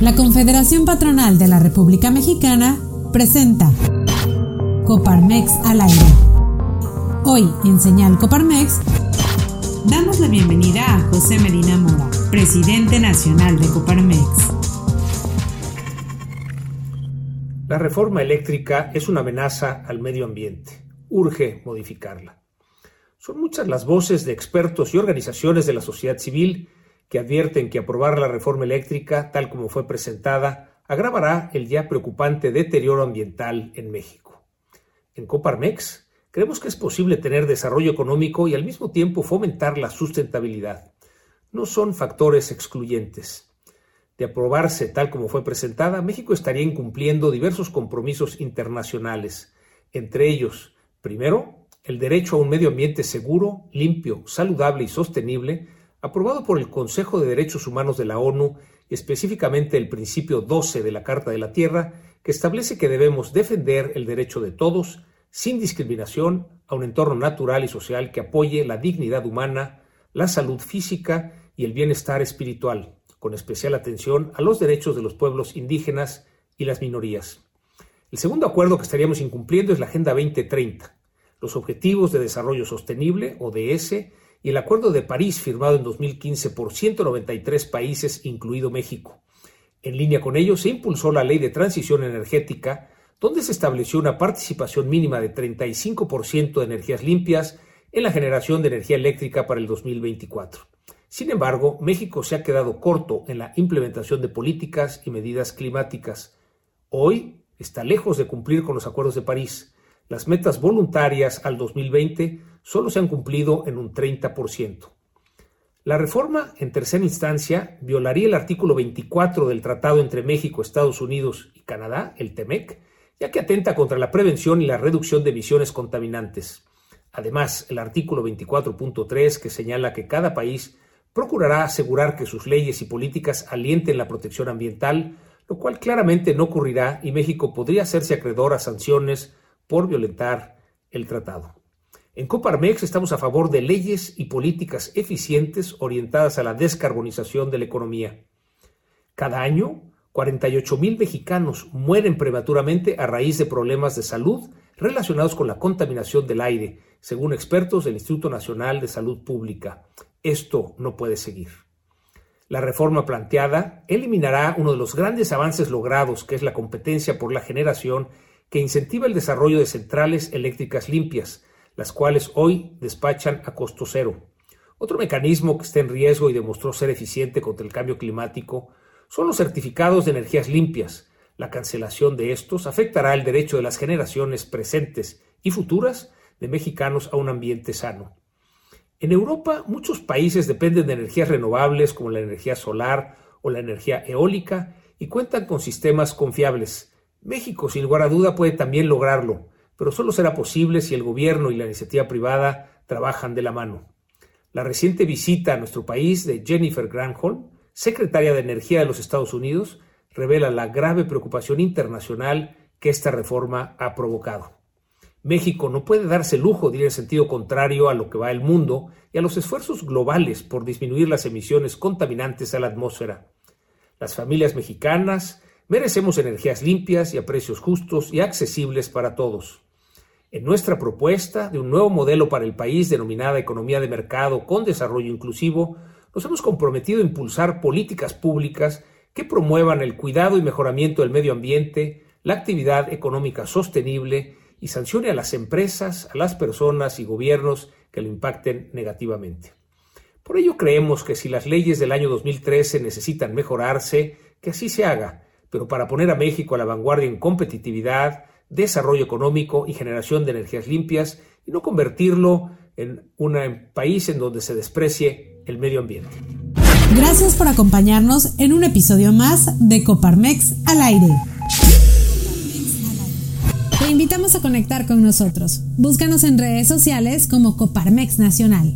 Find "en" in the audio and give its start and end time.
7.64-7.80, 33.74-33.90, 35.14-35.26, 85.76-85.82, 89.82-89.96, 97.90-98.02, 103.28-103.38, 113.66-113.78, 116.58-116.70, 142.18-142.26, 175.78-175.88, 188.98-189.12, 216.84-216.90, 230.30-230.44, 257.08-257.18, 262.76-263.10, 264.08-264.18, 268.38-268.52, 276.24-276.38